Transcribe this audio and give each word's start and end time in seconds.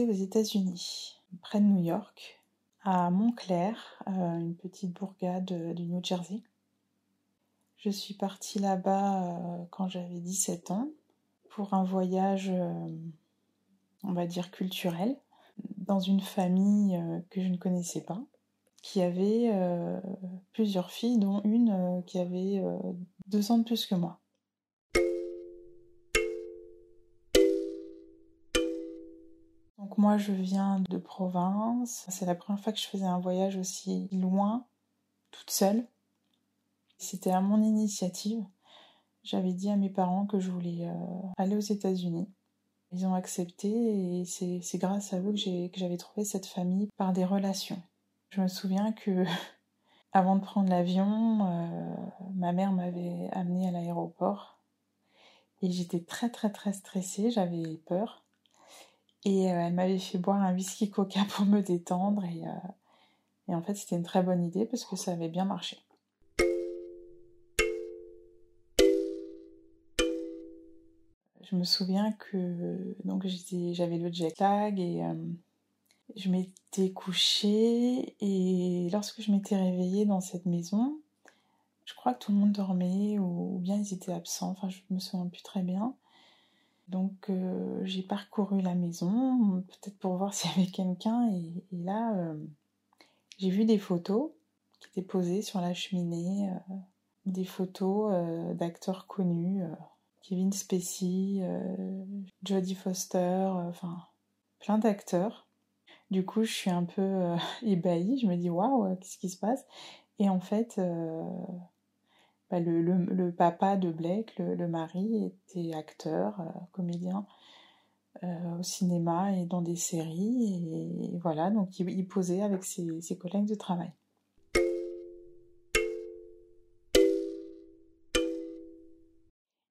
aux 0.00 0.12
États-Unis, 0.12 1.20
près 1.42 1.60
de 1.60 1.66
New 1.66 1.82
York, 1.82 2.40
à 2.82 3.10
Montclair, 3.10 3.76
euh, 4.08 4.38
une 4.38 4.54
petite 4.54 4.92
bourgade 4.92 5.52
euh, 5.52 5.74
du 5.74 5.84
New 5.84 6.02
Jersey. 6.02 6.42
Je 7.76 7.90
suis 7.90 8.14
partie 8.14 8.58
là-bas 8.58 9.22
euh, 9.22 9.64
quand 9.70 9.88
j'avais 9.88 10.20
17 10.20 10.70
ans 10.70 10.88
pour 11.50 11.74
un 11.74 11.84
voyage, 11.84 12.50
on 14.04 14.12
va 14.14 14.26
dire, 14.26 14.50
culturel, 14.50 15.18
dans 15.76 16.00
une 16.00 16.22
famille 16.22 16.98
que 17.28 17.42
je 17.42 17.48
ne 17.48 17.58
connaissais 17.58 18.00
pas, 18.00 18.22
qui 18.80 19.02
avait 19.02 19.52
plusieurs 20.54 20.90
filles, 20.90 21.18
dont 21.18 21.42
une 21.42 22.02
qui 22.06 22.18
avait 22.18 22.64
deux 23.26 23.52
ans 23.52 23.58
de 23.58 23.64
plus 23.64 23.84
que 23.84 23.94
moi. 23.94 24.21
Moi 30.02 30.18
je 30.18 30.32
viens 30.32 30.80
de 30.90 30.98
province, 30.98 32.06
c'est 32.08 32.26
la 32.26 32.34
première 32.34 32.60
fois 32.60 32.72
que 32.72 32.80
je 32.80 32.88
faisais 32.88 33.06
un 33.06 33.20
voyage 33.20 33.56
aussi 33.56 34.08
loin, 34.10 34.66
toute 35.30 35.50
seule. 35.50 35.86
C'était 36.98 37.30
à 37.30 37.40
mon 37.40 37.62
initiative. 37.62 38.44
J'avais 39.22 39.52
dit 39.52 39.70
à 39.70 39.76
mes 39.76 39.90
parents 39.90 40.26
que 40.26 40.40
je 40.40 40.50
voulais 40.50 40.88
euh, 40.88 40.94
aller 41.38 41.54
aux 41.54 41.60
États-Unis. 41.60 42.28
Ils 42.90 43.06
ont 43.06 43.14
accepté 43.14 43.68
et 43.68 44.24
c'est 44.24 44.78
grâce 44.78 45.12
à 45.12 45.20
eux 45.20 45.34
que 45.34 45.78
j'avais 45.78 45.98
trouvé 45.98 46.24
cette 46.24 46.46
famille 46.46 46.88
par 46.96 47.12
des 47.12 47.24
relations. 47.24 47.80
Je 48.30 48.40
me 48.40 48.48
souviens 48.48 48.90
que 48.90 49.24
avant 50.12 50.34
de 50.34 50.42
prendre 50.42 50.68
l'avion, 50.68 51.46
euh, 51.46 51.94
ma 52.34 52.50
mère 52.50 52.72
m'avait 52.72 53.28
amenée 53.30 53.68
à 53.68 53.70
l'aéroport 53.70 54.58
et 55.62 55.70
j'étais 55.70 56.00
très 56.00 56.28
très 56.28 56.50
très 56.50 56.72
stressée, 56.72 57.30
j'avais 57.30 57.76
peur. 57.86 58.21
Et 59.24 59.50
euh, 59.50 59.54
elle 59.54 59.74
m'avait 59.74 59.98
fait 59.98 60.18
boire 60.18 60.42
un 60.42 60.54
whisky 60.54 60.90
coca 60.90 61.24
pour 61.30 61.46
me 61.46 61.60
détendre. 61.60 62.24
Et, 62.24 62.46
euh, 62.46 62.68
et 63.48 63.54
en 63.54 63.62
fait, 63.62 63.74
c'était 63.74 63.96
une 63.96 64.02
très 64.02 64.22
bonne 64.22 64.44
idée 64.44 64.66
parce 64.66 64.84
que 64.84 64.96
ça 64.96 65.12
avait 65.12 65.28
bien 65.28 65.44
marché. 65.44 65.78
Je 71.52 71.56
me 71.56 71.64
souviens 71.64 72.12
que 72.12 72.96
j'avais 73.72 73.98
le 73.98 74.10
jet 74.10 74.32
lag 74.40 74.80
et 74.80 75.04
euh, 75.04 75.14
je 76.16 76.30
m'étais 76.30 76.92
couchée 76.92 78.16
et 78.20 78.88
lorsque 78.90 79.20
je 79.20 79.30
m'étais 79.30 79.56
réveillée 79.56 80.06
dans 80.06 80.22
cette 80.22 80.46
maison, 80.46 80.98
je 81.84 81.92
crois 81.92 82.14
que 82.14 82.24
tout 82.24 82.32
le 82.32 82.38
monde 82.38 82.52
dormait 82.52 83.18
ou, 83.18 83.56
ou 83.56 83.58
bien 83.58 83.76
ils 83.76 83.92
étaient 83.92 84.14
absents, 84.14 84.52
enfin 84.52 84.70
je 84.70 84.80
me 84.88 84.98
souviens 84.98 85.26
plus 85.26 85.42
très 85.42 85.60
bien. 85.60 85.94
Donc 86.92 87.30
euh, 87.30 87.80
j'ai 87.84 88.02
parcouru 88.02 88.60
la 88.60 88.74
maison, 88.74 89.64
peut-être 89.66 89.98
pour 89.98 90.16
voir 90.18 90.34
s'il 90.34 90.50
y 90.50 90.54
avait 90.62 90.70
quelqu'un, 90.70 91.30
et, 91.32 91.64
là 91.72 92.14
euh, 92.16 92.36
j'ai 93.38 93.48
vu 93.48 93.64
des 93.64 93.78
photos 93.78 94.30
qui 94.78 94.88
étaient 94.88 95.08
posées 95.08 95.40
sur 95.40 95.60
la 95.62 95.72
cheminée, 95.72 96.50
euh, 96.50 96.74
des 97.24 97.44
photos 97.44 98.12
d'acteurs 98.56 99.06
connus, 99.06 99.62
Kevin 100.22 100.52
Spacey, 100.52 101.40
Jodie 102.42 102.74
Foster, 102.74 103.48
enfin 103.68 103.96
plein 104.58 104.76
d'acteurs. 104.76 105.46
Du 106.10 106.26
coup 106.26 106.42
je 106.42 106.52
suis 106.52 106.70
un 106.70 106.84
peu 106.84 107.36
ébahie, 107.62 108.18
je 108.18 108.26
me 108.26 108.36
dis 108.36 108.50
waouh, 108.50 108.96
qu'est-ce 108.96 109.18
qui 109.18 109.30
se 109.30 109.38
passe? 109.38 109.64
Et 110.18 110.28
en 110.28 110.40
fait 110.40 110.80
bah, 112.52 112.60
le, 112.60 113.30
papa 113.30 113.78
de 113.78 113.90
Blake, 113.90 114.34
le, 114.38 114.68
mari, 114.68 115.24
était 115.24 115.72
acteur, 115.72 116.38
euh, 116.38 116.44
comédien 116.72 117.24
euh, 118.22 118.58
au 118.58 118.62
cinéma 118.62 119.34
et 119.34 119.46
dans 119.46 119.62
des 119.62 119.74
séries. 119.74 120.62
Et, 120.70 121.16
voilà, 121.16 121.50
donc 121.50 121.80
il, 121.80 122.06
posait 122.06 122.42
avec 122.42 122.62
ses, 122.62 123.16
collègues 123.16 123.46
de 123.46 123.54
travail. 123.54 123.90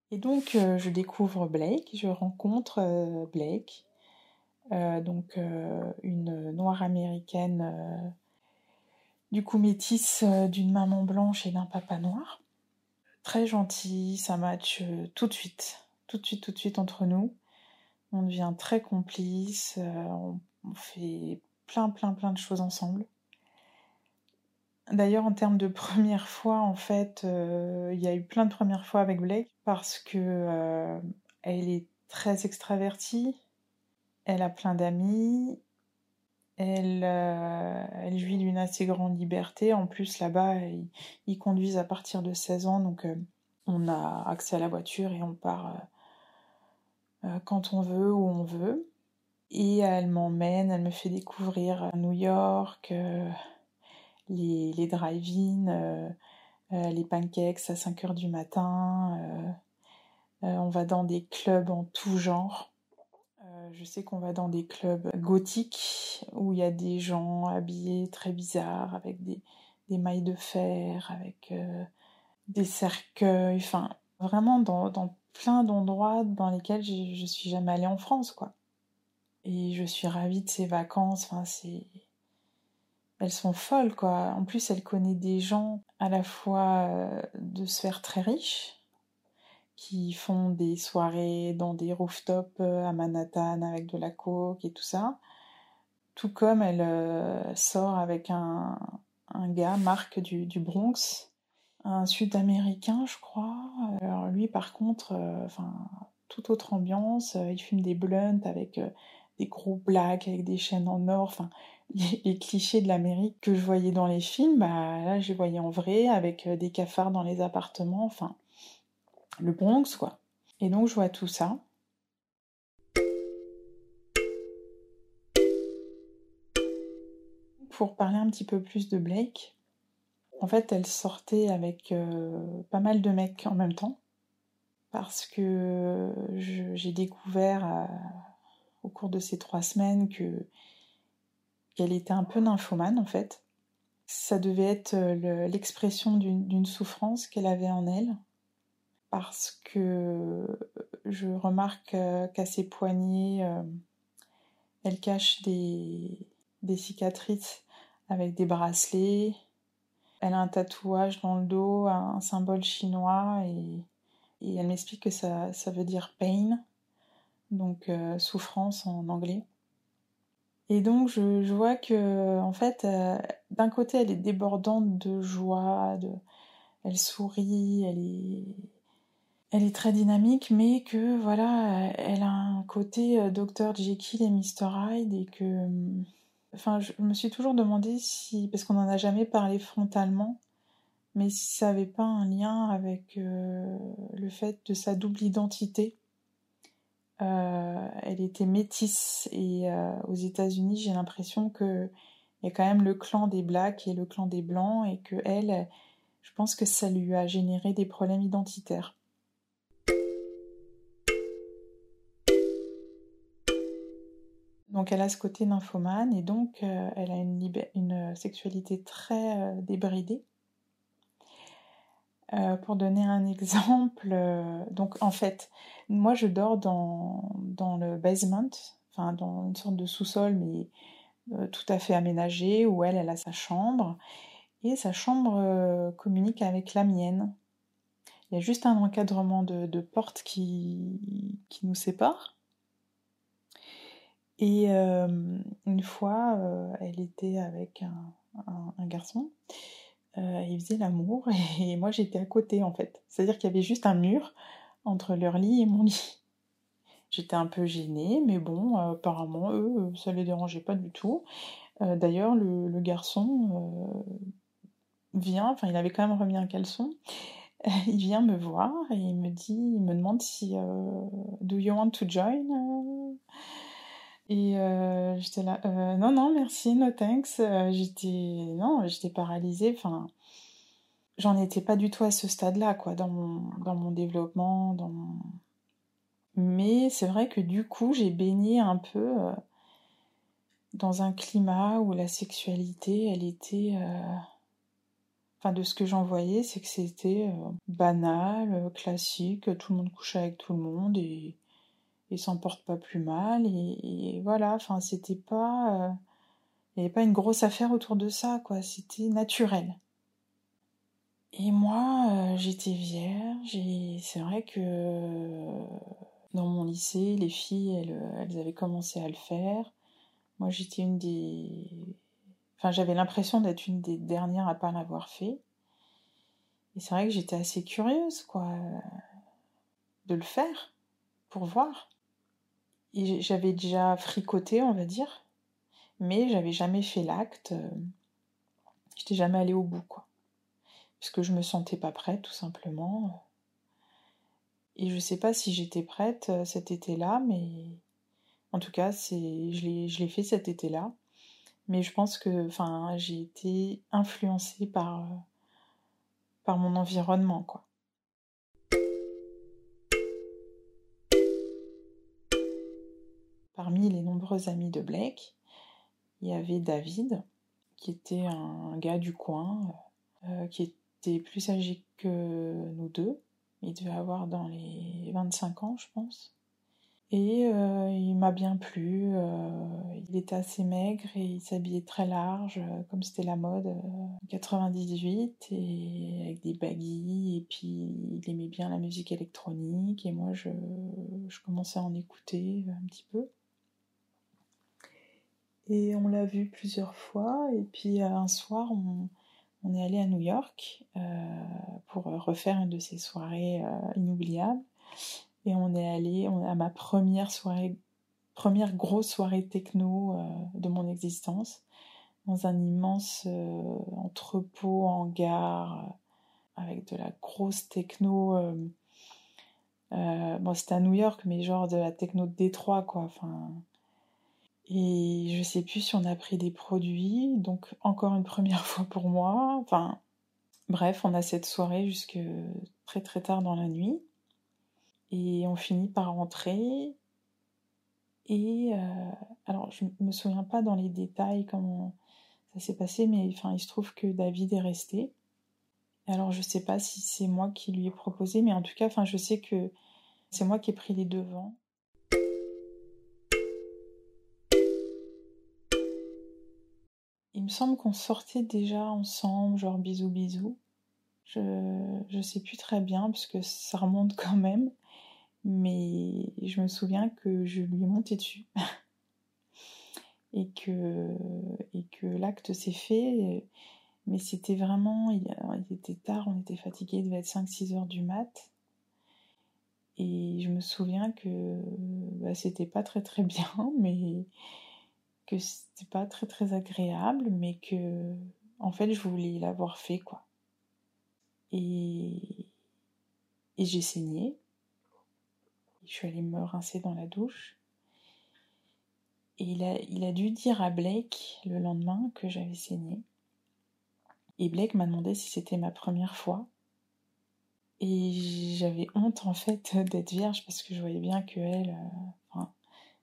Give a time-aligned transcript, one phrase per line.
[0.09, 3.86] Et donc euh, je découvre Blake, je rencontre Blake,
[4.72, 5.40] donc
[6.02, 8.16] une noire américaine,
[9.31, 12.41] du coup métisse d'une maman blanche et d'un papa noir
[13.24, 17.06] très gentil, ça match euh, tout de suite, tout de suite, tout de suite entre
[17.06, 17.36] nous.
[18.12, 20.34] On devient très complices, euh,
[20.64, 23.06] on, fait plein, plein, plein de choses ensemble.
[24.92, 28.54] D'ailleurs, en termes de première fois, en fait, euh, il y a eu plein de
[28.54, 31.00] premières fois avec Blake parce que
[31.44, 33.36] elle est très extravertie,
[34.26, 35.59] elle a plein d'amis,
[36.57, 39.73] elle, euh, elle jouit d'une assez grande liberté.
[39.73, 40.56] En plus, là-bas,
[41.28, 43.16] ils, conduisent à partir de 16 ans, donc euh,
[43.67, 45.88] on a accès à la voiture et on part
[47.23, 48.88] euh, quand on veut, où on veut.
[49.50, 52.94] Et elle m'emmène, elle me fait découvrir New York,
[54.29, 56.16] les, les drive-in,
[56.72, 59.57] les pancakes à 5 heures du matin.
[60.41, 62.71] on va dans des clubs en tout genre
[63.74, 68.09] je sais qu'on va dans des clubs gothiques où il y a des gens habillés
[68.09, 69.41] très bizarres avec des,
[69.97, 71.84] mailles de fer, avec euh,
[72.47, 77.97] des cercueils, enfin vraiment dans, plein d'endroits dans lesquels je, je suis jamais allée en
[77.97, 78.53] France, quoi.
[79.44, 81.88] Et je suis ravie de ces vacances, enfin c'est...
[83.19, 84.34] Elles sont folles, quoi.
[84.35, 88.81] En plus, elle connaît des gens à la fois euh, de sphères très riches,
[89.91, 94.72] qui font des soirées dans des rooftops euh, à Manhattan avec de la coke et
[94.72, 95.19] tout ça.
[96.16, 98.79] Tout comme elle euh, sort avec un,
[99.34, 101.34] un gars, Marc du, du, Bronx,
[101.84, 103.70] un sud-américain, je crois.
[103.99, 105.73] Alors lui, par contre, euh, enfin,
[106.29, 107.35] toute autre ambiance.
[107.35, 108.79] il fume des blunts avec
[109.40, 111.23] des gros blacks, avec des chaînes en or.
[111.23, 111.49] Enfin,
[112.23, 115.59] les, clichés de l'Amérique que je voyais dans les films, bah là, je les voyais
[115.59, 118.05] en vrai, avec des cafards dans les appartements.
[118.05, 118.38] Enfin,
[119.41, 120.20] le Bronx, quoi.
[120.59, 121.58] Et donc je vois tout ça.
[127.70, 129.55] Pour parler un petit peu plus de Blake,
[130.40, 133.99] en fait, elle sortait avec euh, pas mal de mecs en même temps,
[134.91, 137.85] parce que j'ai découvert euh,
[138.84, 140.46] au cours de ces trois semaines que
[141.76, 143.43] qu'elle était un peu nymphomane en fait.
[144.05, 148.16] Ça devait être euh, l'expression d'une souffrance qu'elle avait en elle,
[149.11, 150.47] parce que
[151.05, 151.96] je remarque
[152.34, 153.61] qu'à ses poignets, euh,
[154.84, 156.28] elle cache des,
[156.78, 157.63] cicatrices
[158.09, 159.35] avec des bracelets.
[160.22, 163.84] Elle a un tatouage dans le dos, un symbole chinois, et,
[164.41, 166.59] elle m'explique que ça, veut dire pain.
[167.52, 169.43] donc euh, souffrance en anglais.
[170.69, 173.19] Et donc je, vois que en fait, euh,
[173.52, 175.97] d'un côté, elle est débordante de joie,
[176.85, 178.46] elle sourit, elle est,
[179.52, 184.30] elle est très dynamique, mais que voilà, elle a un côté euh, Dr Jekyll et
[184.30, 185.68] Mr Hyde et que,
[186.53, 190.40] enfin, je me suis toujours demandé si, parce qu'on n'en a jamais parlé frontalement,
[191.16, 195.98] mais si ça n'avait pas un lien avec le fait de sa double identité
[197.22, 201.90] euh, elle était métisse et euh, aux États-Unis, j'ai l'impression que
[202.42, 204.98] il y a quand même le clan des blacks et le clan des blancs et
[205.02, 205.68] que elle,
[206.24, 208.96] je pense que ça lui a généré des problèmes identitaires.
[214.81, 219.53] Donc elle a ce côté nymphomane et donc euh, elle a une, une sexualité très
[219.61, 220.23] débridée.
[222.33, 225.51] Euh, pour donner un exemple, euh, donc en fait,
[225.87, 228.49] moi je dors dans, le basement,
[228.91, 230.69] enfin dans une sorte de sous-sol, mais
[231.33, 233.97] euh, tout à fait aménagé, où elle, elle a sa chambre,
[234.63, 237.35] et sa chambre communique avec la mienne.
[238.31, 242.35] Il y a juste un encadrement de, porte qui, qui nous sépare.
[244.41, 246.38] Et une fois,
[246.82, 247.84] elle était avec
[248.47, 249.29] un garçon
[250.17, 251.28] euh, ils faisaient l'amour
[251.59, 253.02] et moi j'étais à côté en fait.
[253.08, 254.34] C'est-à-dire qu'il y avait juste un mur
[254.84, 256.17] entre leur lit et mon lit.
[257.12, 261.24] J'étais un peu gênée, mais bon, euh, apparemment, eux, ça les dérangeait pas du tout.
[261.82, 264.05] Euh, d'ailleurs, le, garçon
[265.13, 266.93] vient, enfin, il avait quand même remis un caleçon.
[267.88, 270.55] il vient me voir et il me dit, il me demande si
[271.41, 272.46] Do you want to join
[274.31, 277.41] et euh, j'étais là, euh, non, non, merci, no thanks.
[277.41, 279.75] Euh, j'étais, non, j'étais paralysée.
[279.77, 280.07] Enfin,
[281.17, 284.93] j'en étais pas du tout à ce stade-là, quoi, dans mon, dans mon développement, dans
[286.38, 289.17] Mais c'est vrai que du coup, j'ai baigné un peu
[290.74, 293.74] dans un climat où la sexualité, elle était.
[295.39, 297.29] Enfin, de ce que j'en voyais, c'est que c'était
[297.67, 300.98] banal, classique, tout le monde couchait avec tout le monde
[302.12, 305.89] il s'en porte pas plus mal et, voilà enfin c'était pas euh,
[306.75, 309.79] il n'y avait pas une grosse affaire autour de ça quoi c'était naturel.
[311.34, 314.60] Et moi euh, j'étais vierge et c'est vrai que
[316.34, 319.72] dans mon lycée les filles elles, elles avaient commencé à le faire.
[320.39, 321.72] Moi j'étais une des
[322.57, 325.39] enfin j'avais l'impression d'être une des dernières à pas l'avoir fait.
[326.75, 328.50] Et c'est vrai que j'étais assez curieuse quoi
[330.07, 330.74] de le faire
[331.29, 331.89] pour voir
[332.93, 335.25] j'avais déjà fricoté, on va dire,
[336.00, 337.53] mais j'avais jamais fait l'acte.
[337.53, 337.70] Euh,
[338.96, 340.08] j'étais jamais allée au bout, quoi.
[341.00, 343.25] Puisque je me sentais pas prête, tout simplement.
[344.75, 347.77] Et je sais pas si j'étais prête euh, cet été-là, mais
[348.51, 350.91] en tout cas, je l'ai, fait cet été-là.
[351.67, 352.50] Mais je pense que,
[352.98, 355.15] j'ai été influencée par, euh,
[356.43, 357.65] par mon environnement, quoi.
[363.63, 365.36] Parmi les nombreux amis de Blake,
[366.20, 367.22] il y avait David,
[367.77, 369.75] qui était un gars du coin,
[370.27, 373.22] euh, qui était plus âgé que nous deux.
[373.62, 376.36] Il devait avoir dans les 25 ans, je pense.
[377.12, 379.12] Et euh, il m'a bien plu.
[379.13, 379.68] Euh,
[380.10, 385.50] il était assez maigre et il s'habillait très large, comme c'était la mode en 98,
[385.51, 387.38] et avec des baguilles.
[387.38, 390.03] Et puis il aimait bien la musique électronique.
[390.08, 390.50] Et moi, je
[391.46, 393.30] commençais à en écouter un petit peu.
[395.68, 397.50] Et on l'a vu plusieurs fois.
[397.53, 401.44] Et puis euh, un soir, on, est allé à New York euh,
[401.88, 404.62] pour refaire une de ces soirées euh, inoubliables.
[405.46, 407.77] Et on est allé à ma première soirée,
[408.36, 410.15] première grosse soirée techno
[410.53, 411.63] de mon existence,
[412.27, 413.25] dans un immense
[413.98, 415.96] entrepôt, hangar,
[416.58, 418.53] avec de la grosse techno.
[419.89, 423.01] bon, c'était à New York, mais genre de la techno de Détroit, quoi.
[423.01, 423.51] Enfin,
[424.68, 428.86] et je sais plus si on a pris des produits, donc encore une première fois
[428.86, 429.58] pour moi.
[429.62, 430.00] Enfin,
[430.70, 432.20] bref, on a cette soirée jusque
[432.86, 434.01] très très tard dans la nuit.
[435.12, 436.96] Et on finit par rentrer.
[438.27, 439.12] Et euh,
[439.46, 441.96] alors, je me souviens pas dans les détails comment
[442.53, 445.12] ça s'est passé, mais enfin, il se trouve que David est resté.
[446.08, 448.86] Alors, je sais pas si c'est moi qui lui ai proposé, mais en tout cas,
[448.86, 449.72] enfin, je sais que
[450.30, 451.56] c'est moi qui ai pris les devants.
[457.41, 460.60] Il me semble qu'on sortait déjà ensemble, genre bisous bisous.
[461.25, 464.69] Je, je sais plus très bien parce que ça remonte quand même.
[465.43, 468.45] Mais je me souviens que je lui ai monté dessus.
[470.33, 471.17] et que,
[471.74, 473.48] et que l'acte s'est fait.
[474.05, 475.24] Mais c'était vraiment, il,
[475.74, 478.51] était tard, on était fatigué, il devait être 5-6 heures du mat.
[479.98, 481.60] Et je me souviens que
[482.19, 484.27] bah, c'était pas très très bien, mais
[485.31, 488.15] que c'était pas très très agréable, mais que
[488.59, 490.27] en fait je voulais l'avoir fait quoi.
[491.53, 492.50] Et,
[493.57, 494.38] et j'ai saigné.
[495.85, 497.57] Je suis allée me rincer dans la douche.
[499.38, 503.01] Et il a, il a dû dire à Blake le lendemain que j'avais saigné.
[504.38, 506.47] Et Blake m'a demandé si c'était ma première fois.
[507.79, 508.11] Et
[508.57, 512.11] j'avais honte en fait d'être vierge parce que je voyais bien que elle, euh,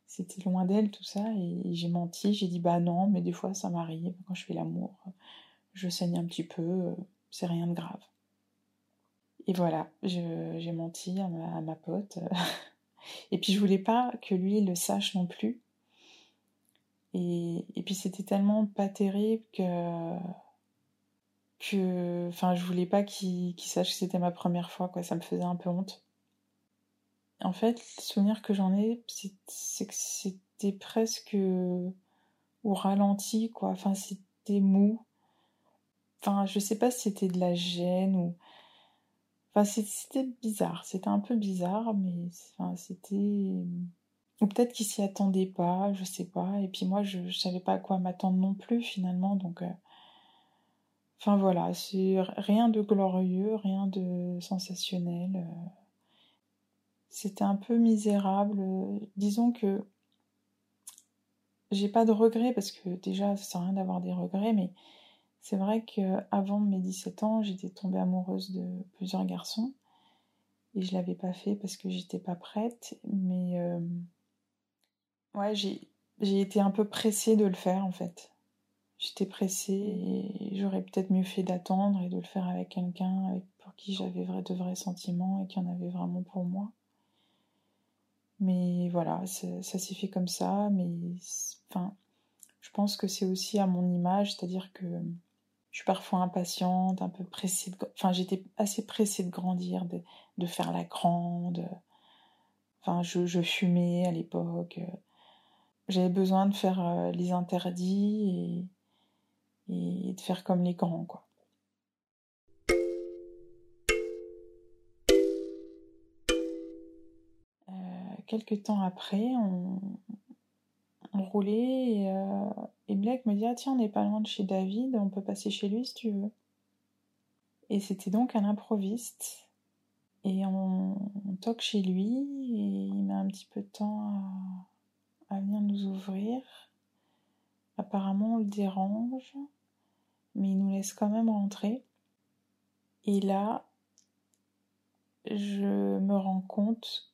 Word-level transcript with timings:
c'était 0.08 0.42
loin 0.42 0.64
d'elle 0.64 0.90
tout 0.90 1.04
ça. 1.04 1.22
Et 1.36 1.74
j'ai 1.74 1.88
menti, 1.88 2.34
j'ai 2.34 2.48
dit 2.48 2.58
bah 2.58 2.80
non, 2.80 3.06
mais 3.06 3.20
des 3.20 3.32
fois 3.32 3.54
ça 3.54 3.70
m'arrive 3.70 4.14
quand 4.26 4.34
je 4.34 4.44
fais 4.44 4.54
l'amour, 4.54 4.96
je 5.74 5.88
saigne 5.88 6.18
un 6.18 6.24
petit 6.24 6.42
peu, 6.44 6.96
c'est 7.30 7.46
rien 7.46 7.68
de 7.68 7.74
grave. 7.74 8.00
Et 9.46 9.52
voilà, 9.52 9.88
j'ai 10.02 10.72
menti 10.72 11.20
à 11.20 11.28
ma, 11.28 11.74
pote. 11.76 12.18
et 13.30 13.38
puis 13.38 13.52
je 13.52 13.60
voulais 13.60 13.78
pas 13.78 14.12
que 14.20 14.34
lui 14.34 14.60
le 14.60 14.74
sache 14.74 15.14
non 15.14 15.26
plus. 15.26 15.60
Et, 17.14 17.64
et 17.74 17.82
puis 17.82 17.94
c'était 17.94 18.24
tellement 18.24 18.66
pas 18.66 18.88
terrible 18.88 19.44
que 19.52 19.62
que 21.58 22.28
enfin 22.28 22.54
je 22.54 22.64
voulais 22.64 22.86
pas 22.86 23.02
qu'il 23.02 23.58
sache 23.58 23.88
que 23.88 23.94
c'était 23.94 24.18
ma 24.18 24.30
première 24.30 24.70
fois 24.70 24.88
quoi 24.88 25.02
ça 25.02 25.16
me 25.16 25.20
faisait 25.20 25.42
un 25.42 25.56
peu 25.56 25.68
honte 25.68 26.04
en 27.40 27.52
fait 27.52 27.80
le 27.96 28.02
souvenir 28.02 28.42
que 28.42 28.54
j'en 28.54 28.76
ai 28.76 29.02
c'est 29.46 29.86
que 29.86 29.94
c'était 29.94 30.72
presque 30.72 31.36
au 31.36 32.74
ralenti 32.74 33.50
quoi. 33.50 33.70
Enfin 33.70 33.94
c'était 33.94 34.60
mou. 34.60 35.04
Enfin 36.20 36.46
je 36.46 36.58
sais 36.58 36.78
pas 36.78 36.90
si 36.90 37.10
c'était 37.10 37.28
de 37.28 37.38
la 37.38 37.54
gêne 37.54 38.16
ou 38.16 38.36
enfin 39.54 39.64
c'était 39.64 40.28
bizarre. 40.42 40.84
C'était 40.84 41.08
un 41.08 41.20
peu 41.20 41.36
bizarre 41.36 41.94
mais 41.94 42.28
enfin 42.58 42.76
c'était 42.76 43.64
ou 44.40 44.46
peut-être 44.46 44.72
qu'il 44.72 44.86
s'y 44.86 45.02
attendait 45.02 45.46
pas 45.46 45.92
je 45.94 46.04
sais 46.04 46.26
pas. 46.26 46.60
Et 46.60 46.68
puis 46.68 46.86
moi 46.86 47.02
je, 47.02 47.28
je 47.28 47.38
savais 47.38 47.60
pas 47.60 47.74
à 47.74 47.78
quoi 47.78 47.98
m'attendre 47.98 48.38
non 48.38 48.54
plus 48.54 48.82
finalement. 48.82 49.36
Donc 49.36 49.62
euh, 49.62 49.68
Enfin 51.20 51.36
voilà, 51.36 51.74
c'est 51.74 52.16
rien 52.36 52.68
de 52.68 52.80
glorieux, 52.80 53.56
rien 53.56 53.88
de 53.88 54.38
sensationnel. 54.40 55.32
Euh. 55.34 55.68
C'était 57.10 57.44
un 57.44 57.56
peu 57.56 57.76
misérable. 57.76 58.62
Disons 59.16 59.52
que 59.52 59.84
j'ai 61.70 61.88
pas 61.88 62.04
de 62.04 62.12
regrets 62.12 62.52
parce 62.52 62.72
que 62.72 62.88
déjà 62.88 63.36
ça 63.36 63.44
sert 63.44 63.60
à 63.60 63.64
rien 63.64 63.72
d'avoir 63.74 64.00
des 64.00 64.12
regrets, 64.12 64.52
mais 64.52 64.72
c'est 65.40 65.56
vrai 65.56 65.84
qu'avant 65.84 66.60
mes 66.60 66.78
17 66.78 67.22
ans, 67.22 67.42
j'étais 67.42 67.70
tombée 67.70 67.98
amoureuse 67.98 68.52
de 68.52 68.64
plusieurs 68.96 69.24
garçons 69.24 69.72
et 70.74 70.82
je 70.82 70.94
l'avais 70.94 71.14
pas 71.14 71.32
fait 71.32 71.56
parce 71.56 71.76
que 71.76 71.88
j'étais 71.88 72.18
pas 72.18 72.34
prête, 72.34 72.98
mais 73.04 73.58
euh, 73.58 73.80
ouais, 75.34 75.54
j'ai 75.54 76.40
été 76.40 76.60
un 76.60 76.70
peu 76.70 76.86
pressée 76.86 77.36
de 77.36 77.46
le 77.46 77.54
faire 77.54 77.84
en 77.84 77.92
fait. 77.92 78.30
J'étais 78.98 79.26
pressée 79.26 79.72
et 80.40 80.56
j'aurais 80.56 80.82
peut-être 80.82 81.10
mieux 81.10 81.22
fait 81.22 81.44
d'attendre 81.44 82.02
et 82.02 82.08
de 82.08 82.16
le 82.16 82.22
faire 82.22 82.48
avec 82.48 82.70
quelqu'un 82.70 83.40
pour 83.58 83.74
qui 83.76 83.94
j'avais 83.94 84.24
de 84.24 84.54
vrais 84.54 84.74
sentiments 84.74 85.44
et 85.44 85.46
qui 85.46 85.58
en 85.58 85.72
avait 85.72 85.90
vraiment 85.90 86.22
pour 86.22 86.44
moi. 86.44 86.72
Mais 88.40 88.88
voilà, 88.90 89.22
ça, 89.26 89.78
s'est 89.78 89.94
fait 89.94 90.08
comme 90.08 90.28
ça. 90.28 90.68
Mais 90.70 90.88
enfin, 91.70 91.94
je 92.60 92.70
pense 92.70 92.96
que 92.96 93.08
c'est 93.08 93.26
aussi 93.26 93.58
à 93.58 93.66
mon 93.66 93.88
image, 93.90 94.34
c'est-à-dire 94.36 94.72
que 94.72 94.86
je 95.70 95.78
suis 95.78 95.84
parfois 95.84 96.20
impatiente, 96.20 97.02
un 97.02 97.08
peu 97.08 97.24
pressée. 97.24 97.72
Enfin, 97.94 98.12
j'étais 98.12 98.44
assez 98.56 98.86
pressée 98.86 99.24
de 99.24 99.30
grandir, 99.30 99.86
de, 99.86 100.46
faire 100.46 100.72
la 100.72 100.84
grande. 100.84 101.68
Enfin, 102.82 103.02
je, 103.02 103.26
je 103.26 103.42
fumais 103.42 104.06
à 104.06 104.12
l'époque. 104.12 104.80
J'avais 105.88 106.08
besoin 106.10 106.46
de 106.46 106.54
faire 106.54 106.80
euh, 106.80 107.12
les 107.12 107.32
interdits 107.32 108.30
et 108.30 108.66
et 109.68 110.14
de 110.14 110.20
faire 110.20 110.44
comme 110.44 110.62
les 110.62 110.74
grands, 110.74 111.04
quoi. 111.04 111.27
Quelques 118.28 118.62
temps 118.62 118.80
après, 118.82 119.34
on, 119.34 119.80
roulait 121.12 121.90
et, 121.94 122.10
euh, 122.12 122.94
Blake 122.94 123.26
me 123.26 123.34
dit 123.34 123.44
Ah, 123.46 123.54
tiens, 123.56 123.72
on 123.72 123.76
n'est 123.76 123.88
pas 123.88 124.04
loin 124.04 124.20
de 124.20 124.26
chez 124.28 124.44
David, 124.44 124.94
on 124.94 125.08
peut 125.08 125.22
passer 125.22 125.50
chez 125.50 125.68
lui 125.68 125.84
si 125.84 125.94
tu 125.94 126.10
veux. 126.10 126.30
Et 127.70 127.80
c'était 127.80 128.10
donc 128.10 128.36
un 128.36 128.44
improviste. 128.44 129.48
Et 130.24 130.46
on, 130.46 130.96
toque 131.40 131.60
chez 131.60 131.82
lui 131.82 132.18
et 132.52 132.86
il 132.88 133.02
met 133.04 133.14
un 133.14 133.26
petit 133.28 133.46
peu 133.46 133.60
de 133.60 133.66
temps 133.66 134.00
à, 135.30 135.36
à 135.36 135.40
venir 135.40 135.60
nous 135.60 135.86
ouvrir. 135.86 136.40
Apparemment, 137.76 138.34
on 138.34 138.38
le 138.38 138.44
dérange 138.44 139.36
mais 140.38 140.50
il 140.50 140.58
nous 140.58 140.70
laisse 140.70 140.94
quand 140.94 141.08
même 141.08 141.28
rentrer. 141.28 141.84
Et 143.04 143.20
là, 143.20 143.64
je 145.26 145.98
me 145.98 146.16
rends 146.16 146.42
compte 146.42 147.12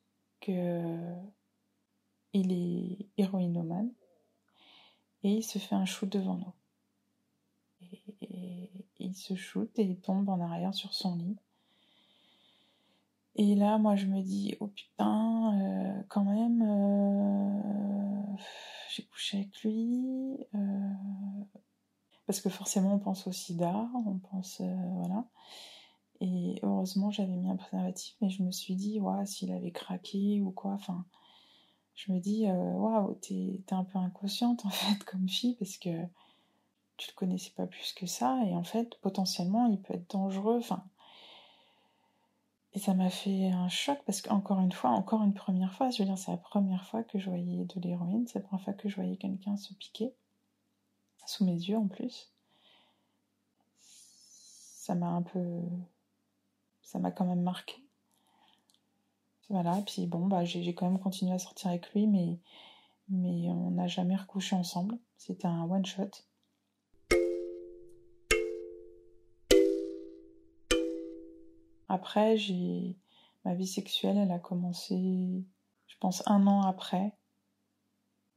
il 0.48 2.52
est 2.52 3.08
héroïnomane 3.16 3.90
et 5.22 5.36
il 5.36 5.42
se 5.42 5.58
fait 5.58 5.74
un 5.74 5.86
shoot 5.86 6.08
devant 6.08 6.36
nous. 6.36 6.52
Et, 8.20 8.70
il 8.98 9.14
se 9.14 9.34
shoot 9.34 9.70
et 9.78 9.82
il 9.82 10.00
tombe 10.00 10.28
en 10.28 10.40
arrière 10.40 10.74
sur 10.74 10.94
son 10.94 11.16
lit. 11.16 11.36
Et 13.36 13.54
là, 13.54 13.78
moi, 13.78 13.96
je 13.96 14.06
me 14.06 14.22
dis, 14.22 14.56
oh 14.60 14.68
putain, 14.68 15.60
euh, 15.60 16.02
quand 16.08 16.24
même, 16.24 16.62
euh, 16.62 18.36
j'ai 18.90 19.04
couché 19.04 19.38
avec 19.38 19.62
lui, 19.62 20.38
euh, 20.54 20.90
parce 22.26 22.40
que 22.40 22.48
forcément 22.48 22.94
on 22.94 22.98
pense 22.98 23.26
au 23.26 23.32
sida, 23.32 23.88
on 24.06 24.18
pense 24.18 24.60
voilà. 24.60 25.24
Et 26.20 26.58
heureusement 26.62 27.10
j'avais 27.10 27.36
mis 27.36 27.48
un 27.48 27.56
préservatif, 27.56 28.16
mais 28.20 28.30
je 28.30 28.42
me 28.42 28.50
suis 28.52 28.74
dit 28.76 29.00
ouais 29.00 29.26
s'il 29.26 29.52
avait 29.52 29.72
craqué 29.72 30.40
ou 30.40 30.50
quoi, 30.50 30.72
enfin 30.72 31.04
je 31.94 32.12
me 32.12 32.18
dis 32.20 32.46
euh, 32.46 32.72
waouh 32.72 33.14
t'es 33.14 33.62
un 33.70 33.84
peu 33.84 33.98
inconsciente 33.98 34.64
en 34.64 34.70
fait 34.70 35.02
comme 35.04 35.28
fille 35.28 35.56
parce 35.56 35.76
que 35.78 35.90
tu 36.96 37.10
le 37.10 37.14
connaissais 37.16 37.50
pas 37.56 37.66
plus 37.66 37.92
que 37.92 38.06
ça 38.06 38.40
et 38.46 38.54
en 38.54 38.62
fait 38.64 38.98
potentiellement 39.00 39.66
il 39.66 39.80
peut 39.80 39.94
être 39.94 40.10
dangereux, 40.10 40.58
enfin 40.58 40.84
et 42.74 42.80
ça 42.80 42.92
m'a 42.92 43.08
fait 43.08 43.50
un 43.50 43.68
choc 43.68 44.00
parce 44.04 44.20
qu'encore 44.20 44.58
une 44.58 44.72
fois, 44.72 44.90
encore 44.90 45.22
une 45.22 45.32
première 45.32 45.72
fois, 45.72 45.90
je 45.90 46.02
veux 46.02 46.08
dire, 46.08 46.18
c'est 46.18 46.32
la 46.32 46.36
première 46.36 46.84
fois 46.84 47.04
que 47.04 47.20
je 47.20 47.30
voyais 47.30 47.64
de 47.64 47.80
l'héroïne, 47.80 48.26
c'est 48.26 48.40
la 48.40 48.44
première 48.44 48.64
fois 48.64 48.72
que 48.72 48.88
je 48.88 48.96
voyais 48.96 49.16
quelqu'un 49.16 49.56
se 49.56 49.72
piquer 49.74 50.12
sous 51.24 51.44
mes 51.44 51.54
yeux 51.54 51.76
en 51.76 51.86
plus. 51.86 52.32
Ça 53.80 54.96
m'a 54.96 55.06
un 55.06 55.22
peu. 55.22 55.62
Ça 56.94 57.00
m'a 57.00 57.10
quand 57.10 57.24
même 57.24 57.42
marqué. 57.42 57.74
Voilà, 59.48 59.82
puis 59.84 60.06
bon, 60.06 60.28
bah, 60.28 60.44
j'ai 60.44 60.74
quand 60.76 60.88
même 60.88 61.00
continué 61.00 61.32
à 61.32 61.40
sortir 61.40 61.70
avec 61.70 61.92
lui, 61.92 62.06
mais, 62.06 62.38
mais 63.08 63.50
on 63.50 63.72
n'a 63.72 63.88
jamais 63.88 64.14
recouché 64.14 64.54
ensemble. 64.54 64.96
C'était 65.16 65.48
un 65.48 65.68
one-shot. 65.68 66.10
Après, 71.88 72.36
ma 73.44 73.54
vie 73.54 73.66
sexuelle, 73.66 74.16
elle 74.16 74.30
a 74.30 74.38
commencé, 74.38 75.44
je 75.88 75.96
pense, 75.98 76.22
un 76.26 76.46
an 76.46 76.62
après. 76.62 77.12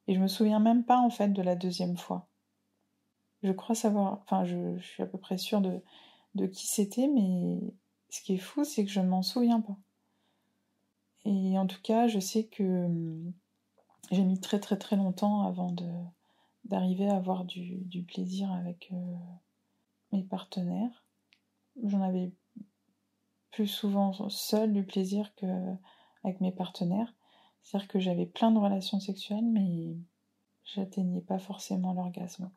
Et 0.08 0.16
je 0.16 0.20
me 0.20 0.28
souviens 0.28 0.60
même 0.60 0.84
pas 0.84 0.98
en 0.98 1.12
fait 1.12 1.30
de 1.30 1.44
la 1.44 1.56
deuxième 1.56 1.98
fois. 1.98 2.28
Je 3.44 3.52
crois 3.52 3.76
savoir, 3.76 4.20
enfin, 4.24 4.46
je, 4.46 4.80
suis 4.80 5.04
à 5.04 5.06
peu 5.06 5.20
près 5.20 5.38
sûre 5.38 5.62
de, 5.62 5.80
de 6.34 6.48
qui 6.48 6.66
c'était, 6.66 7.08
mais 7.08 7.60
ce 8.10 8.22
qui 8.22 8.36
est 8.36 8.40
fou, 8.40 8.64
c'est 8.64 8.86
que 8.86 8.92
je 8.92 9.00
ne 9.00 9.08
m'en 9.08 9.22
souviens 9.22 9.62
pas. 9.62 9.78
Et 11.26 11.58
en 11.58 11.68
tout 11.68 11.82
cas, 11.82 12.08
je 12.08 12.20
sais 12.20 12.46
que 12.46 12.64
hum, 12.86 13.34
j'ai 14.12 14.24
mis 14.24 14.40
très 14.40 14.60
très 14.60 14.78
très 14.78 14.96
longtemps 14.96 15.42
avant 15.42 15.74
d'arriver 16.66 17.10
à 17.10 17.16
avoir 17.16 17.46
du, 17.46 17.80
du 17.86 18.04
plaisir 18.04 18.52
avec 18.52 18.90
euh, 18.94 19.16
mes 20.12 20.24
partenaires. 20.24 21.04
J'en 21.84 22.02
avais 22.02 22.32
plus 23.52 23.68
souvent 23.68 24.30
seul 24.30 24.74
du 24.74 24.86
plaisir 24.86 25.34
que 25.36 25.46
avec 26.24 26.42
mes 26.42 26.52
partenaires. 26.52 27.14
C'est-à-dire 27.64 27.88
que 27.90 28.00
j'avais 28.00 28.26
plein 28.26 28.52
de 28.52 28.60
relations 28.60 29.00
sexuelles, 29.00 29.46
mais 29.46 29.98
j'atteignais 30.64 31.22
pas 31.22 31.40
forcément 31.40 31.94
l'orgasme. 31.94 32.50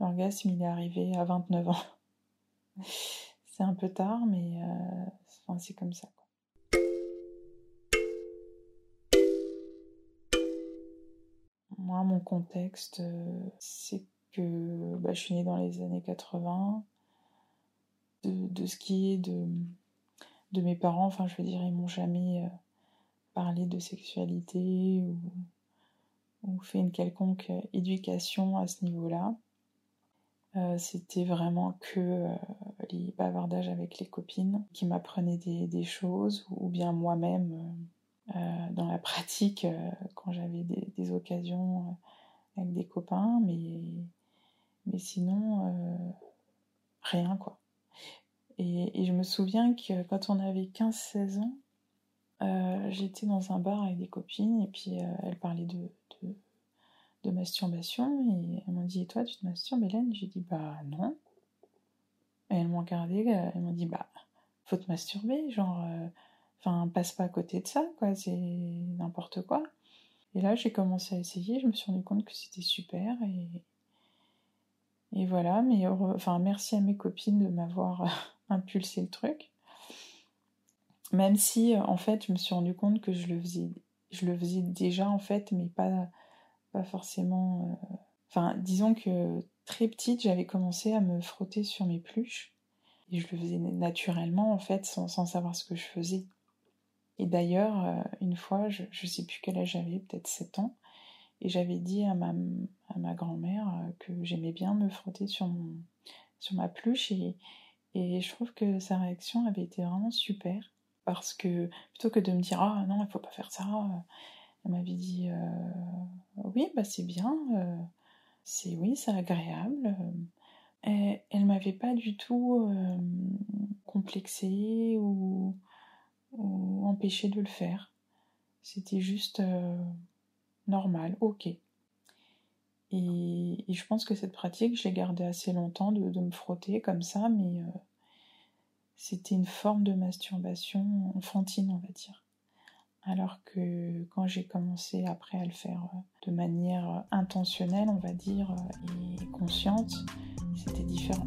L'orgasme, 0.00 0.50
il 0.50 0.62
est 0.62 0.66
arrivé 0.66 1.14
à 1.16 1.24
29 1.24 1.68
ans. 1.68 1.76
C'est 3.50 3.62
un 3.62 3.74
peu 3.74 3.88
tard, 3.88 4.24
mais 4.26 4.62
euh, 4.62 5.56
c'est 5.58 5.74
comme 5.74 5.92
ça. 5.92 6.08
Moi, 11.78 12.04
mon 12.04 12.20
contexte, 12.20 13.00
euh, 13.00 13.48
c'est 13.58 14.04
que 14.32 14.96
bah, 14.96 15.12
je 15.12 15.20
suis 15.20 15.34
née 15.34 15.44
dans 15.44 15.56
les 15.56 15.82
années 15.82 16.02
80. 16.02 16.84
De, 18.22 18.66
ce 18.66 18.76
qui 18.76 19.12
est 19.12 19.16
de, 19.16 19.48
de 20.52 20.60
mes 20.60 20.76
parents, 20.76 21.06
enfin, 21.06 21.26
je 21.26 21.36
veux 21.36 21.44
dire, 21.44 21.62
ils 21.62 21.72
m'ont 21.72 21.88
jamais 21.88 22.44
euh, 22.44 22.48
parlé 23.32 23.64
de 23.64 23.78
sexualité 23.78 25.02
ou 26.42 26.60
fait 26.60 26.78
une 26.78 26.92
quelconque 26.92 27.50
éducation 27.72 28.58
à 28.58 28.66
ce 28.66 28.84
niveau-là. 28.84 29.34
Euh, 30.56 30.78
c'était 30.78 31.24
vraiment 31.24 31.78
que 31.80 32.00
euh, 32.00 32.34
les 32.90 33.14
bavardages 33.16 33.68
avec 33.68 34.00
les 34.00 34.06
copines 34.06 34.64
qui 34.72 34.84
m'apprenaient 34.84 35.36
des, 35.36 35.84
choses, 35.84 36.44
ou 36.50 36.68
bien 36.68 36.90
moi-même 36.92 37.76
euh, 38.34 38.66
dans 38.72 38.86
la 38.86 38.98
pratique 38.98 39.66
quand 40.14 40.32
j'avais 40.32 40.64
des, 40.64 41.12
occasions 41.12 41.96
avec 42.56 42.72
des 42.72 42.86
copains, 42.86 43.40
mais, 43.44 43.80
mais 44.86 44.98
sinon, 44.98 46.04
rien 47.02 47.36
quoi. 47.36 47.58
Et, 48.58 49.04
je 49.04 49.12
me 49.12 49.22
souviens 49.22 49.74
que 49.74 50.02
quand 50.02 50.30
on 50.30 50.40
avait 50.40 50.70
15-16 50.74 51.38
ans, 51.38 52.90
j'étais 52.90 53.26
dans 53.26 53.52
un 53.52 53.60
bar 53.60 53.84
avec 53.84 53.98
des 53.98 54.08
copines 54.08 54.60
et 54.62 54.68
puis 54.68 54.98
elles 55.22 55.38
parlaient 55.38 55.64
de 55.64 55.90
de 57.22 57.30
masturbation 57.30 58.30
et 58.30 58.62
elles 58.66 58.74
m'ont 58.74 58.84
dit 58.84 59.02
Et 59.02 59.06
toi, 59.06 59.24
tu 59.24 59.36
te 59.36 59.44
masturbes, 59.44 59.82
Hélène? 59.82 60.14
J'ai 60.14 60.26
dit 60.26 60.40
Bah 60.40 60.76
non. 60.86 61.16
Et 62.50 62.56
elles 62.56 62.68
m'ont 62.68 62.80
regardé, 62.80 63.26
euh, 63.28 63.50
elles 63.54 63.60
m'ont 63.60 63.72
dit 63.72 63.86
Bah, 63.86 64.08
faut 64.64 64.76
te 64.76 64.90
masturber, 64.90 65.50
genre, 65.50 65.84
euh, 65.84 66.06
enfin, 66.60 66.88
passe 66.88 67.12
pas 67.12 67.24
à 67.24 67.28
côté 67.28 67.60
de 67.60 67.66
ça, 67.66 67.84
quoi, 67.98 68.14
c'est 68.14 68.36
n'importe 68.36 69.42
quoi. 69.42 69.62
Et 70.34 70.40
là, 70.40 70.54
j'ai 70.54 70.72
commencé 70.72 71.16
à 71.16 71.18
essayer, 71.18 71.60
je 71.60 71.66
me 71.66 71.72
suis 71.72 71.90
rendu 71.90 72.04
compte 72.04 72.24
que 72.24 72.34
c'était 72.34 72.62
super 72.62 73.16
et. 73.22 73.48
Et 75.12 75.26
voilà, 75.26 75.60
mais 75.62 75.88
enfin, 75.88 76.38
merci 76.38 76.76
à 76.76 76.80
mes 76.80 76.96
copines 76.96 77.40
de 77.40 77.48
m'avoir 77.48 78.06
impulsé 78.48 79.00
le 79.00 79.08
truc. 79.08 79.50
Même 81.12 81.34
si, 81.34 81.76
en 81.76 81.96
fait, 81.96 82.26
je 82.26 82.32
me 82.32 82.36
suis 82.36 82.54
rendu 82.54 82.74
compte 82.74 83.00
que 83.00 83.12
je 83.12 83.26
le 83.26 83.40
faisais, 83.40 83.72
je 84.12 84.24
le 84.26 84.38
faisais 84.38 84.62
déjà, 84.62 85.08
en 85.08 85.18
fait, 85.18 85.50
mais 85.50 85.66
pas, 85.66 86.08
pas 86.72 86.84
forcément. 86.84 87.78
Euh, 87.92 87.96
enfin, 88.28 88.56
disons 88.58 88.94
que 88.94 89.40
très 89.64 89.88
petite, 89.88 90.22
j'avais 90.22 90.46
commencé 90.46 90.92
à 90.92 91.00
me 91.00 91.20
frotter 91.20 91.64
sur 91.64 91.86
mes 91.86 92.00
pluches. 92.00 92.54
Et 93.12 93.18
je 93.18 93.28
le 93.32 93.38
faisais 93.38 93.58
naturellement, 93.58 94.52
en 94.52 94.58
fait, 94.58 94.86
sans, 94.86 95.08
savoir 95.08 95.56
ce 95.56 95.64
que 95.64 95.74
je 95.74 95.82
faisais. 95.82 96.26
Et 97.18 97.26
d'ailleurs, 97.26 97.84
euh, 97.84 98.02
une 98.20 98.36
fois, 98.36 98.68
je 98.68 98.82
ne 98.84 99.08
sais 99.08 99.26
plus 99.26 99.40
quel 99.42 99.58
âge 99.58 99.72
j'avais, 99.72 99.98
peut-être 99.98 100.28
7 100.28 100.58
ans, 100.60 100.76
et 101.40 101.48
j'avais 101.48 101.78
dit 101.78 102.04
à 102.04 102.14
ma, 102.14 102.32
à 102.88 102.98
ma 102.98 103.14
grand-mère 103.14 103.68
euh, 103.68 103.90
que 103.98 104.24
j'aimais 104.24 104.52
bien 104.52 104.74
me 104.74 104.88
frotter 104.88 105.26
sur, 105.26 105.48
mon, 105.48 105.74
sur 106.38 106.54
ma 106.54 106.68
pluche, 106.68 107.10
et, 107.10 107.36
et 107.94 108.20
je 108.20 108.30
trouve 108.32 108.54
que 108.54 108.78
sa 108.78 108.96
réaction 108.96 109.46
avait 109.46 109.64
été 109.64 109.82
vraiment 109.82 110.12
super, 110.12 110.72
parce 111.04 111.34
que 111.34 111.68
plutôt 111.92 112.10
que 112.10 112.20
de 112.20 112.32
me 112.32 112.40
dire 112.40 112.62
Ah 112.62 112.84
non, 112.88 113.04
il 113.04 113.10
faut 113.10 113.18
pas 113.18 113.30
faire 113.30 113.50
ça, 113.50 113.66
elle 114.64 114.70
m'avait 114.70 114.94
dit 114.94 115.28
oui, 116.36 116.70
bah 116.74 116.84
c'est 116.84 117.04
bien, 117.04 117.36
euh, 117.56 117.76
c'est 118.44 118.76
oui, 118.76 118.96
c'est 118.96 119.12
agréable. 119.12 119.96
Et 120.84 121.20
elle 121.30 121.44
m'avait 121.44 121.72
pas 121.72 121.94
du 121.94 122.16
tout 122.16 122.70
euh, 122.70 122.98
complexé 123.84 124.96
ou, 124.98 125.56
ou 126.32 126.86
empêché 126.86 127.28
de 127.28 127.40
le 127.40 127.46
faire. 127.46 127.92
C'était 128.62 129.00
juste 129.00 129.42
normal, 130.66 131.16
ok. 131.20 131.48
Et, 132.92 133.64
je 133.68 133.86
pense 133.86 134.04
que 134.04 134.14
cette 134.14 134.32
pratique, 134.32 134.76
je 134.76 134.84
l'ai 134.84 134.92
gardée 134.92 135.24
assez 135.24 135.52
longtemps 135.52 135.92
de, 135.92 136.10
de, 136.10 136.20
me 136.20 136.30
frotter 136.30 136.80
comme 136.80 137.02
ça, 137.02 137.28
mais 137.28 137.62
c'était 138.96 139.34
une 139.34 139.46
forme 139.46 139.82
de 139.82 139.94
masturbation 139.94 141.12
enfantine, 141.16 141.70
on 141.70 141.78
va 141.78 141.92
dire. 141.92 142.22
Alors 143.04 143.40
que 143.44 144.04
quand 144.14 144.26
j'ai 144.26 144.44
commencé 144.44 145.04
après 145.06 145.38
à 145.38 145.44
le 145.44 145.52
faire 145.52 145.88
euh, 145.94 146.30
de 146.30 146.32
manière 146.32 147.04
intentionnelle, 147.10 147.88
on 147.88 147.96
va 147.96 148.12
dire, 148.12 148.50
euh, 148.50 149.22
et 149.22 149.26
consciente, 149.26 149.92
c'était 150.54 150.84
différent. 150.84 151.24